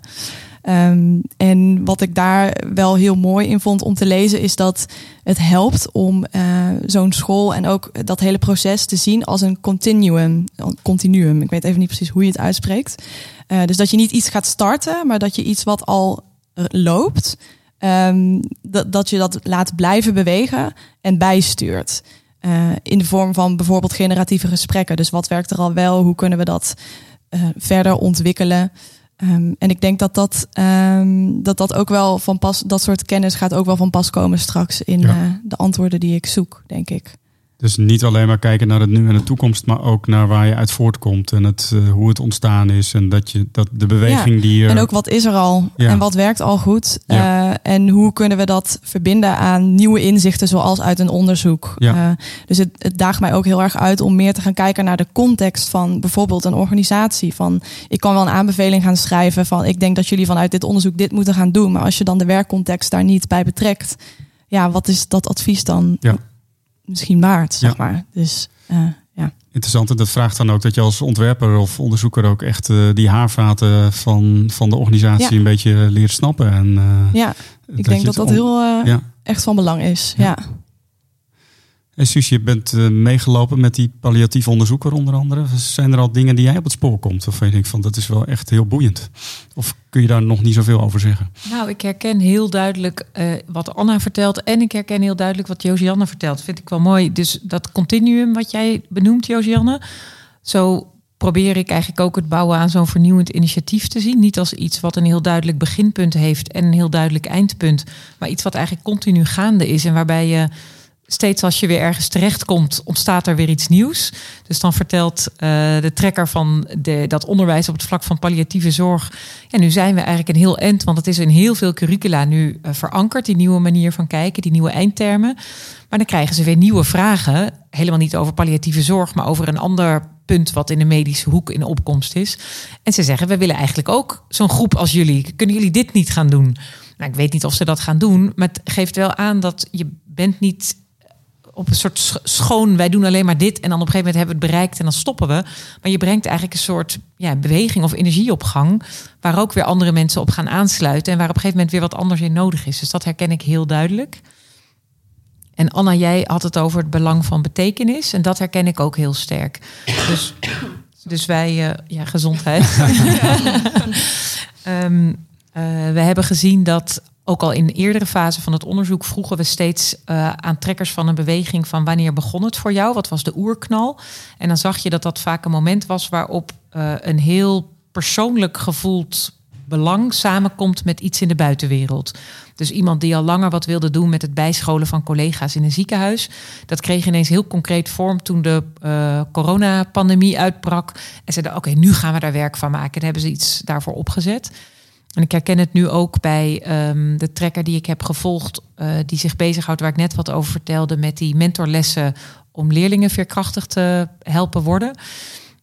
[0.62, 4.86] Ehm, en wat ik daar wel heel mooi in vond om te lezen, is dat
[5.22, 6.42] het helpt om eh,
[6.86, 10.44] zo'n school en ook dat hele proces te zien als een continuum.
[10.82, 11.42] continuum.
[11.42, 13.02] Ik weet even niet precies hoe je het uitspreekt.
[13.64, 16.22] Dus dat je niet iets gaat starten, maar dat je iets wat al
[16.70, 17.36] loopt,
[17.78, 22.02] ehm, dat, dat je dat laat blijven bewegen en bijstuurt.
[22.40, 24.96] Eh, in de vorm van bijvoorbeeld generatieve gesprekken.
[24.96, 26.02] Dus wat werkt er al wel?
[26.02, 26.74] Hoe kunnen we dat
[27.28, 28.72] eh, verder ontwikkelen?
[29.16, 33.04] Ehm, en ik denk dat dat, ehm, dat dat ook wel van pas, dat soort
[33.04, 35.08] kennis gaat ook wel van pas komen straks in Ja.
[35.08, 37.14] eh, de antwoorden die ik zoek, denk ik.
[37.56, 40.46] Dus niet alleen maar kijken naar het nu en de toekomst, maar ook naar waar
[40.46, 42.94] je uit voortkomt en het, hoe het ontstaan is.
[42.94, 44.68] En dat, je, dat de beweging die je.
[44.68, 45.88] En ook wat is er al Ja.
[45.88, 46.98] en wat werkt al goed.
[47.06, 47.37] Ja.
[47.68, 51.74] En hoe kunnen we dat verbinden aan nieuwe inzichten zoals uit een onderzoek.
[51.76, 51.94] Ja.
[51.94, 54.84] Eh, dus het, het daagt mij ook heel erg uit om meer te gaan kijken
[54.84, 57.34] naar de context van bijvoorbeeld een organisatie.
[57.34, 60.64] Van ik kan wel een aanbeveling gaan schrijven van ik denk dat jullie vanuit dit
[60.64, 61.72] onderzoek dit moeten gaan doen.
[61.72, 63.96] Maar als je dan de werkcontext daar niet bij betrekt,
[64.46, 66.16] ja, wat is dat advies dan Ja.
[66.84, 67.84] misschien waard, zeg Ja.
[67.84, 68.04] maar.
[68.12, 68.78] Dus eh.
[69.58, 69.90] Interessant.
[69.90, 73.08] En dat vraagt dan ook dat je als ontwerper of onderzoeker ook echt eh, die
[73.08, 75.36] haarvaten van, van de organisatie Ja.
[75.36, 76.52] een beetje leert snappen.
[76.52, 77.34] En, eh, ja,
[77.76, 79.00] ik denk dat dat heel eh, Ja.
[79.22, 80.14] echt van belang is.
[80.18, 80.24] Ja.
[80.24, 80.36] ja.
[81.98, 85.44] En Suus, je bent eh, meegelopen met die palliatief onderzoeker onder andere.
[85.56, 87.28] Zijn er al dingen die jij op het spoor komt?
[87.28, 89.10] Of je denkt van dat is wel echt heel boeiend?
[89.54, 91.30] Of kun je daar nog niet zoveel over zeggen?
[91.50, 94.42] Nou, ik herken heel duidelijk eh, wat Anna vertelt.
[94.42, 96.42] En ik herken heel duidelijk wat Josianne vertelt.
[96.42, 97.12] Vind ik wel mooi.
[97.12, 99.80] Dus dat continuum wat jij benoemt, Josianne.
[100.42, 104.18] Zo probeer ik eigenlijk ook het bouwen aan zo'n vernieuwend initiatief te zien.
[104.18, 107.84] Niet als iets wat een heel duidelijk beginpunt heeft en een heel duidelijk eindpunt.
[108.18, 109.84] Maar iets wat eigenlijk continu gaande is.
[109.84, 110.48] En waarbij je
[111.10, 114.12] steeds als je weer ergens terechtkomt, ontstaat er weer iets nieuws.
[114.46, 115.48] Dus dan vertelt eh,
[115.80, 119.12] de trekker van de, dat onderwijs op het vlak van palliatieve zorg.
[119.48, 122.24] Ja, nu zijn we eigenlijk een heel end, want het is in heel veel curricula
[122.24, 125.34] nu eh, verankerd, die nieuwe manier van kijken, die nieuwe eindtermen.
[125.88, 127.52] Maar dan krijgen ze weer nieuwe vragen.
[127.70, 131.50] Helemaal niet over palliatieve zorg, maar over een ander punt wat in de medische hoek
[131.50, 132.38] in opkomst is.
[132.82, 135.32] En ze zeggen, we willen eigenlijk ook zo'n groep als jullie.
[135.36, 136.56] Kunnen jullie dit niet gaan doen?
[136.96, 139.68] Nou, ik weet niet of ze dat gaan doen, maar het geeft wel aan dat
[139.70, 140.76] je bent niet
[141.58, 144.06] op een soort sch- schoon, wij doen alleen maar dit en dan op een gegeven
[144.12, 145.42] moment hebben we het bereikt en dan stoppen we.
[145.82, 148.82] Maar je brengt eigenlijk een soort ja, beweging of energie op gang,
[149.20, 151.88] waar ook weer andere mensen op gaan aansluiten en waar op een gegeven moment weer
[151.90, 152.78] wat anders in nodig is.
[152.78, 154.20] Dus dat herken ik heel duidelijk.
[155.54, 158.96] En Anna, jij had het over het belang van betekenis en dat herken ik ook
[158.96, 159.58] heel sterk.
[160.08, 160.34] Dus,
[161.04, 162.64] dus wij, eh, ja, gezondheid.
[164.62, 165.12] Ehm,
[165.52, 169.36] eh, we hebben gezien dat ook al in de eerdere fase van het onderzoek vroegen
[169.36, 172.94] we steeds eh, aan trekkers van een beweging van wanneer begon het voor jou?
[172.94, 174.00] Wat was de oerknal?
[174.38, 178.56] En dan zag je dat dat vaak een moment was waarop eh, een heel persoonlijk
[178.56, 182.18] gevoeld belang samenkomt met iets in de buitenwereld.
[182.54, 185.72] Dus iemand die al langer wat wilde doen met het bijscholen van collega's in een
[185.72, 186.30] ziekenhuis.
[186.66, 190.92] Dat kreeg ineens heel concreet vorm toen de eh, coronapandemie uitbrak.
[191.24, 193.00] En zeiden, oké, nu gaan we daar werk van maken.
[193.00, 194.50] En hebben ze iets daarvoor opgezet.
[195.14, 198.94] En ik herken het nu ook bij ehm, de trekker die ik heb gevolgd, eh,
[199.06, 202.14] die zich bezighoudt, waar ik net wat over vertelde, met die mentorlessen
[202.52, 204.98] om leerlingen veerkrachtig te helpen worden.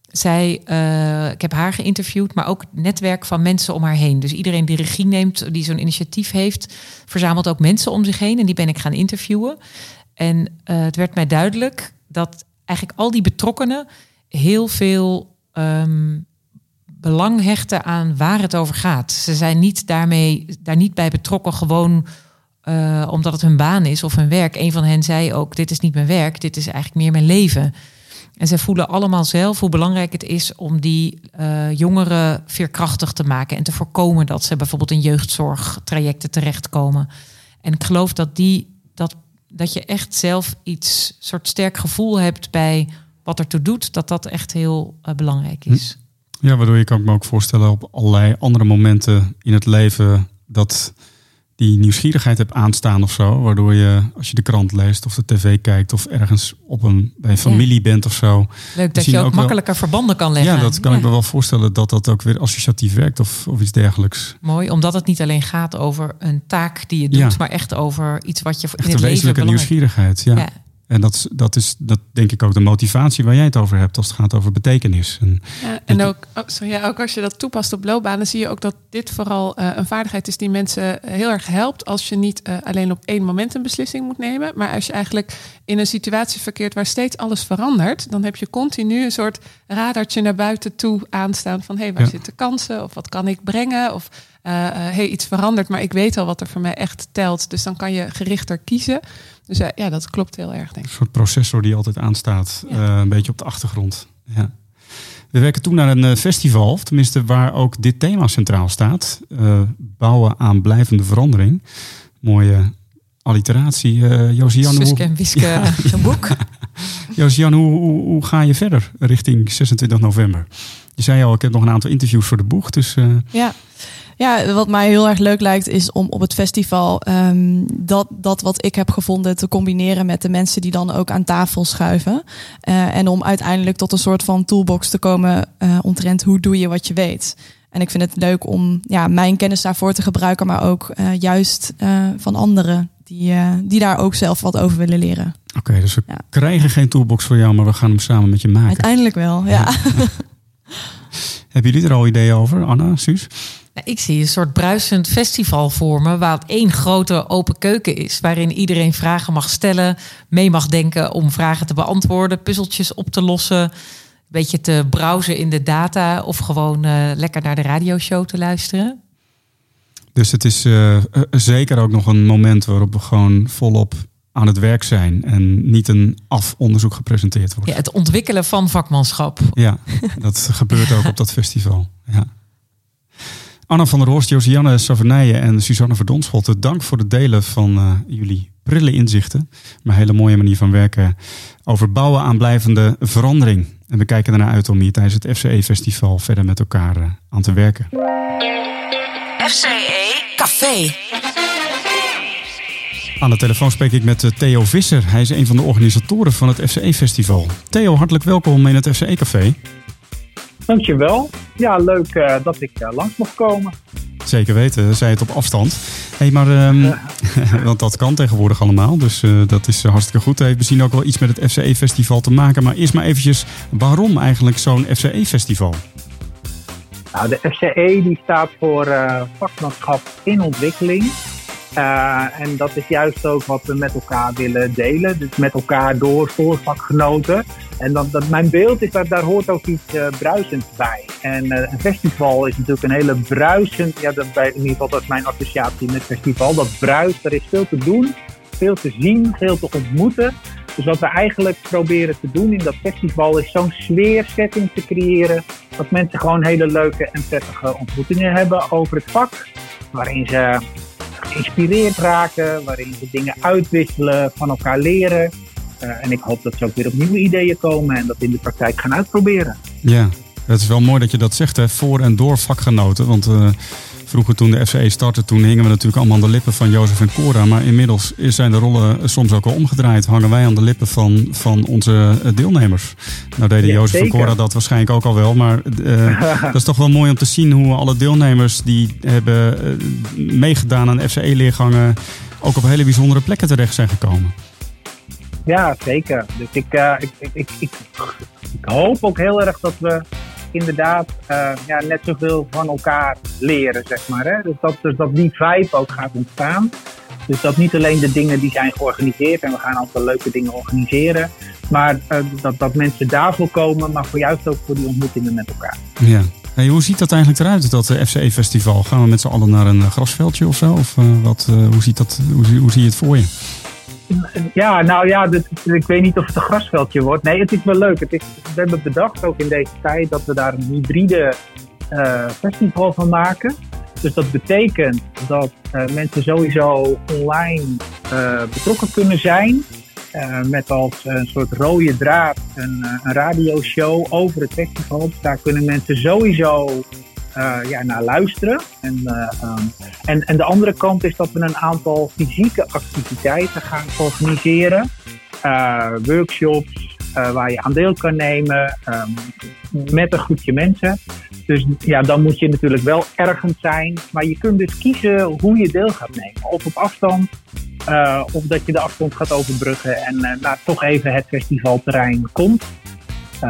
[0.07, 4.19] Zij, eh, ik heb haar geïnterviewd, maar ook het netwerk van mensen om haar heen.
[4.19, 6.73] Dus iedereen die regie neemt, die zo'n initiatief heeft,
[7.05, 8.39] verzamelt ook mensen om zich heen.
[8.39, 9.57] En die ben ik gaan interviewen.
[10.13, 13.87] En eh, het werd mij duidelijk dat eigenlijk al die betrokkenen
[14.27, 16.17] heel veel ehm,
[17.05, 19.11] belang hechten aan waar het over gaat.
[19.11, 22.05] Ze zijn niet daarmee, daar niet bij betrokken, gewoon
[22.63, 24.55] uh, omdat het hun baan is of hun werk.
[24.55, 27.25] Een van hen zei ook: Dit is niet mijn werk, dit is eigenlijk meer mijn
[27.25, 27.73] leven.
[28.37, 33.23] En zij voelen allemaal zelf hoe belangrijk het is om die uh, jongeren veerkrachtig te
[33.23, 37.09] maken en te voorkomen dat ze bijvoorbeeld in jeugdzorgtrajecten terechtkomen.
[37.61, 39.15] En ik geloof dat, die, dat,
[39.47, 42.89] dat je echt zelf iets soort sterk gevoel hebt bij
[43.23, 45.97] wat ertoe doet, dat dat echt heel uh, belangrijk is.
[46.41, 50.27] Ja, waardoor je kan ik me ook voorstellen op allerlei andere momenten in het leven
[50.47, 50.93] dat
[51.55, 53.41] die nieuwsgierigheid hebt aanstaan of zo.
[53.41, 57.13] Waardoor je, als je de krant leest of de tv kijkt of ergens op een,
[57.17, 58.47] bij een familie bent of zo.
[58.75, 60.53] Leuk dat je ook, makkelijker verbanden kan leggen.
[60.53, 63.61] Ja, dat kan ik me wel voorstellen dat dat ook weer associatief werkt of, of
[63.61, 64.35] iets dergelijks.
[64.41, 68.23] Mooi, omdat het niet alleen gaat over een taak die je doet, maar echt over
[68.25, 70.21] iets wat je echt in het een wezenlijke leven nieuwsgierigheid.
[70.23, 70.47] ja.
[70.87, 73.97] En dat, dat is dat denk ik ook de motivatie waar jij het over hebt
[73.97, 75.17] als het gaat over betekenis.
[75.21, 78.39] En, ja, en ook, oh, sorry, ja, ook als je dat toepast op loopbanen, zie
[78.39, 81.85] je ook dat dit vooral uh, een vaardigheid is die mensen heel erg helpt.
[81.85, 84.93] Als je niet uh, alleen op één moment een beslissing moet nemen, maar als je
[84.93, 89.39] eigenlijk in een situatie verkeert waar steeds alles verandert, dan heb je continu een soort
[89.67, 92.09] radartje naar buiten toe aanstaan van hé, hey, waar ja.
[92.09, 94.09] zitten kansen of wat kan ik brengen of
[94.43, 97.49] uh, hey, iets verandert, maar ik weet al wat er voor mij echt telt.
[97.49, 98.99] Dus dan kan je gerichter kiezen.
[99.45, 100.91] Dus uh, ja, dat klopt heel erg, denk ik.
[100.91, 102.75] Een soort processor die altijd aanstaat, ja.
[102.75, 104.07] uh, een beetje op de achtergrond.
[104.23, 104.51] Ja.
[105.31, 109.21] We werken toe naar een festival, tenminste waar ook dit thema centraal staat.
[109.77, 111.61] bouwen aan blijvende verandering.
[112.19, 112.71] Mooie
[113.25, 113.95] alliteratie.
[113.95, 115.73] Uh, Josian, Suske en Wiske, ja.
[115.85, 116.27] zo'n boek.
[117.15, 120.47] Josian, hoe, hoe, hoe, ga je verder richting 26 november?
[120.95, 122.69] Je zei al, ik heb nog een aantal interviews voor de boeg.
[122.69, 123.15] Dus, uh...
[123.31, 123.53] Ja.
[124.17, 128.41] Ja, wat mij heel erg leuk lijkt is om op het festival um, dat, dat
[128.41, 132.23] wat ik heb gevonden te combineren met de mensen die dan ook aan tafel schuiven.
[132.69, 136.59] Uh, en om uiteindelijk tot een soort van toolbox te komen uh, omtrent hoe doe
[136.59, 137.37] je wat je weet.
[137.69, 141.19] En ik vind het leuk om ja, mijn kennis daarvoor te gebruiken, maar ook uh,
[141.19, 141.73] juist
[142.17, 145.35] van anderen die, die daar ook zelf wat over willen leren.
[145.57, 146.17] Oké, okay, dus we ja.
[146.29, 148.67] krijgen geen toolbox voor jou, maar we gaan hem samen met je maken.
[148.67, 149.51] Uiteindelijk wel, ja.
[149.51, 149.71] ja.
[151.49, 153.27] Hebben jullie er al ideeën over, Anna, Suus?
[153.75, 157.95] Nou, ik zie een soort bruisend festival voor me, waar het één grote open keuken
[157.95, 159.97] is, waarin iedereen vragen mag stellen,
[160.29, 163.71] mee mag denken om vragen te beantwoorden, puzzeltjes op te lossen, een
[164.27, 169.01] beetje te browsen in de data of gewoon uh, lekker naar de radioshow te luisteren.
[170.13, 170.97] Dus het is uh,
[171.31, 173.93] zeker ook nog een moment waarop we gewoon volop
[174.31, 177.69] aan het werk zijn en niet een afonderzoek gepresenteerd wordt.
[177.69, 179.39] Ja, het ontwikkelen van vakmanschap.
[179.53, 179.77] Ja,
[180.19, 181.87] dat gebeurt ook op dat festival.
[182.05, 182.27] Ja.
[183.67, 187.91] Anna van der Horst, Josianne Savernijen en Suzanne Verdonschotten, dank voor het delen van uh,
[188.07, 189.49] jullie prille inzichten.
[189.83, 191.17] Maar een hele mooie manier van werken
[191.63, 193.67] over bouwen aan blijvende verandering.
[193.87, 197.41] En we kijken ernaar uit om hier tijdens het FCE-festival verder met elkaar uh, aan
[197.41, 197.87] te werken.
[199.47, 200.95] FCE Café.
[203.19, 205.11] Aan de telefoon spreek ik met Theo Visser.
[205.11, 207.47] Hij is een van de organisatoren van het FCE-festival.
[207.69, 209.53] Theo, hartelijk welkom in het FCE-café.
[210.65, 211.29] Dankjewel.
[211.55, 213.73] Ja, leuk uh, dat ik uh, langs mocht komen.
[214.25, 215.77] Zeker weten, zij het op afstand.
[216.17, 217.01] Hey, maar, um, ja.
[217.63, 220.37] want dat kan tegenwoordig allemaal, dus uh, dat is hartstikke goed.
[220.37, 222.63] Het heeft misschien ook wel iets met het FCE-festival te maken.
[222.63, 225.73] Maar eerst maar eventjes, waarom eigenlijk zo'n FCE-festival?
[227.13, 228.87] Nou, de FCE die staat voor
[229.37, 231.11] vakmanschap in ontwikkeling.
[231.77, 235.19] Uh, en dat is juist ook wat we met elkaar willen delen.
[235.19, 237.43] Dus met elkaar door voor vakgenoten.
[237.77, 241.05] En dat, dat, mijn beeld is dat daar hoort ook iets uh, bruisends bij.
[241.21, 243.99] En uh, een festival is natuurlijk een hele bruisend.
[243.99, 246.53] Ja, dat bij, in ieder geval dat is mijn associatie met festival.
[246.53, 248.15] Dat bruist, er is veel te doen,
[248.51, 250.33] veel te zien, veel te ontmoeten.
[250.75, 255.43] Dus wat we eigenlijk proberen te doen in dat festival is zo'n sfeersetting te creëren.
[255.77, 259.47] Dat mensen gewoon hele leuke en prettige ontmoetingen hebben over het vak.
[259.91, 260.59] Waarin ze
[261.19, 265.31] geïnspireerd raken, waarin ze dingen uitwisselen, van elkaar leren.
[265.83, 268.31] Uh, en ik hoop dat ze ook weer op nieuwe ideeën komen en dat in
[268.31, 269.57] de praktijk gaan uitproberen.
[269.81, 270.09] Ja,
[270.45, 271.69] het is wel mooi dat je dat zegt, hè?
[271.69, 273.07] voor en door vakgenoten.
[273.07, 273.49] Want uh,
[274.15, 277.01] Vroeger toen de FCE startte, toen hingen we natuurlijk allemaal aan de lippen van Jozef
[277.01, 277.45] en Cora.
[277.45, 280.05] Maar inmiddels zijn de rollen soms ook al omgedraaid.
[280.05, 282.93] Hangen wij aan de lippen van, van onze eh, deelnemers.
[283.37, 284.09] Nou deden Ja, Jozef en.
[284.09, 285.35] Cora dat waarschijnlijk ook al wel.
[285.35, 289.63] Maar eh, dat is toch wel mooi om te zien hoe alle deelnemers die hebben
[289.63, 289.71] eh,
[290.33, 291.93] meegedaan aan FCE-leergangen...
[292.39, 294.33] ook op hele bijzondere plekken terecht zijn gekomen.
[295.45, 296.25] Ja, zeker.
[296.37, 296.65] Dus ik,
[297.33, 297.69] ik, ik,
[298.39, 300.01] ik hoop ook heel erg dat we
[300.55, 304.25] inderdaad eh, ja, net zoveel van elkaar leren, zeg maar.
[304.25, 304.41] Hè?
[304.43, 306.69] Dus, dat, dus dat die vibe ook gaat ontstaan.
[307.27, 310.53] Dus dat niet alleen de dingen die zijn georganiseerd en we gaan altijd leuke dingen
[310.53, 311.29] organiseren,
[311.69, 315.47] maar eh, dat, dat mensen daarvoor komen, maar voor juist ook voor die ontmoetingen met
[315.47, 315.77] elkaar.
[315.99, 316.21] Ja.
[316.53, 318.83] Hey, hoe ziet dat eigenlijk eruit, dat eh, FCE-festival?
[318.83, 320.73] Gaan we met z'n allen naar een grasveldje of zo?
[320.73, 323.25] Of wat, hoe, ziet dat, hoe, hoe zie je het voor je?
[324.53, 327.23] Ja, nou ja, dit- ik weet niet of het een grasveldje wordt.
[327.23, 327.99] Nee, het is wel leuk.
[327.99, 331.33] Het is, we hebben bedacht ook in deze tijd dat we daar een hybride
[331.89, 333.55] eh, festival van maken.
[334.01, 337.63] Dus dat betekent dat eh, mensen sowieso online
[338.11, 339.63] eh, betrokken kunnen zijn.
[340.47, 344.99] met als een soort rode draad een, een radioshow over het festival.
[344.99, 346.83] Dus daar kunnen mensen sowieso
[347.35, 348.61] eh, ja, naar luisteren.
[348.81, 349.61] En, eh, ehm,
[350.05, 354.89] en, en de andere kant is dat we een aantal fysieke activiteiten gaan organiseren.
[355.41, 356.97] Eh, workshops
[357.33, 359.09] waar je aan deel kan nemen ehm,
[359.71, 360.97] met een groepje mensen.
[361.45, 363.97] Dus ja, dan moet je natuurlijk wel ergens zijn.
[364.11, 366.51] Maar je kunt dus kiezen hoe je deel gaat nemen.
[366.51, 367.29] Of op afstand,
[368.31, 372.65] of dat je de afstand gaat overbruggen en nou, toch even het festivalterrein komt.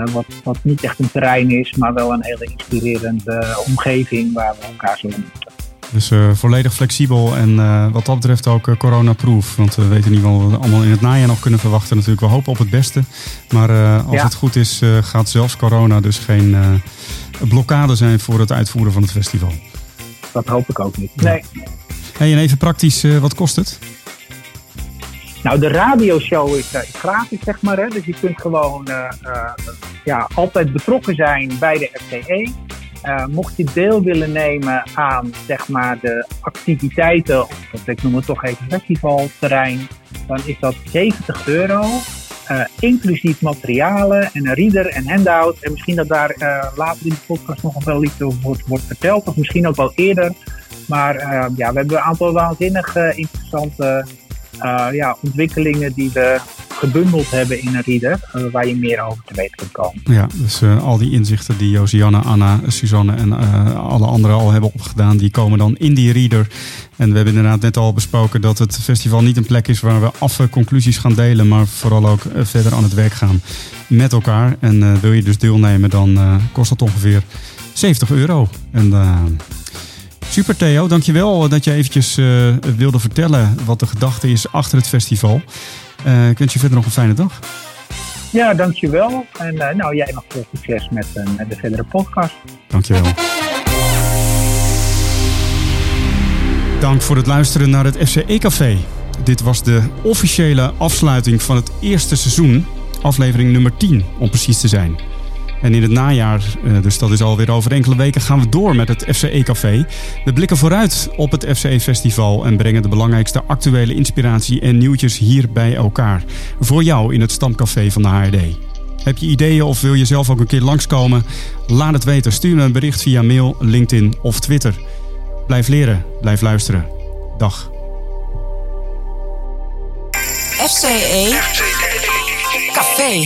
[0.05, 4.55] Eh, wat, wat niet echt een terrein is, maar wel een hele inspirerende omgeving waar
[4.59, 5.53] we elkaar zullen ontmoeten.
[5.91, 9.55] Dus eh, volledig flexibel en eh, wat dat betreft ook eh, corona-proof.
[9.55, 11.95] Want we weten niet wat we allemaal in het najaar nog kunnen verwachten.
[11.95, 13.03] Natuurlijk, we hopen op het beste.
[13.51, 14.23] Maar eh, als Ja.
[14.23, 18.93] het goed is, eh, gaat zelfs corona dus geen eh, blokkade zijn voor het uitvoeren
[18.93, 19.51] van het festival.
[20.31, 21.11] Dat hoop ik ook niet.
[21.15, 21.43] Nee.
[22.17, 23.79] Hey, en even praktisch, eh, wat kost het?
[25.43, 27.77] Nou, de radioshow is, eh, is gratis, zeg maar.
[27.77, 27.87] Hè?
[27.87, 29.51] Dus je kunt gewoon eh, eh,
[30.05, 32.51] ja, altijd betrokken zijn bij de FTE.
[33.01, 37.41] Eh, mocht je deel willen nemen aan zeg maar, de activiteiten,
[37.73, 39.87] of ik noem het toch even festivalterrein,
[40.27, 41.83] dan is dat 70 euro.
[42.47, 45.57] eh, inclusief materialen en een reader en handout.
[45.59, 48.83] En misschien dat daar eh, later in de podcast nog wel iets over wordt, wordt
[48.83, 50.33] verteld, of misschien ook wel eerder.
[50.87, 51.15] Maar
[51.55, 54.05] ja, we hebben een aantal waanzinnig eh, interessante
[54.91, 56.39] ja, ontwikkelingen die we
[56.75, 60.01] gebundeld hebben in een reader, eh, waar je meer over te weten kunt komen.
[60.03, 64.51] Ja, dus eh, al die inzichten die Josianne, Anna, Suzanne en eh, alle anderen al
[64.51, 66.47] hebben opgedaan, die komen dan in die reader.
[66.95, 70.01] En we hebben inderdaad net al besproken dat het festival niet een plek is waar
[70.01, 73.41] we affe conclusies gaan delen, maar vooral ook verder aan het werk gaan
[73.87, 74.57] met elkaar.
[74.59, 77.23] En wil je dus deelnemen, dan kost dat ongeveer
[77.73, 78.49] 70 euro.
[78.71, 78.93] En
[80.29, 82.15] super Theo, dankjewel dat je eventjes
[82.77, 85.41] wilde vertellen wat de gedachte is achter het festival.
[86.05, 87.39] Eh, ik wens je verder nog een fijne dag.
[88.31, 89.25] Ja, dankjewel.
[89.37, 92.33] En eh, nou, jij nog veel succes met, eh, met de verdere podcast.
[92.67, 93.03] Dankjewel.
[96.79, 98.77] Dank voor het luisteren naar het FCE Café.
[99.23, 102.65] Dit was de officiële afsluiting van het eerste seizoen,
[103.01, 104.95] aflevering nummer 10 om precies te zijn.
[105.61, 108.75] En in het najaar, eh, dus dat is alweer over enkele weken, gaan we door
[108.75, 109.85] met het FCE Café.
[110.25, 115.17] We blikken vooruit op het FCE Festival en brengen de belangrijkste actuele inspiratie en nieuwtjes
[115.17, 116.23] hier bij elkaar.
[116.59, 118.57] Voor jou in het stamcafé van de HRD.
[119.03, 121.25] Heb je ideeën of wil je zelf ook een keer langskomen?
[121.67, 122.31] Laat het weten.
[122.31, 124.73] Stuur me een bericht via mail, LinkedIn of Twitter.
[125.47, 126.85] Blijf leren, blijf luisteren.
[127.37, 127.69] Dag.
[130.57, 131.39] FCE
[132.73, 133.23] Café.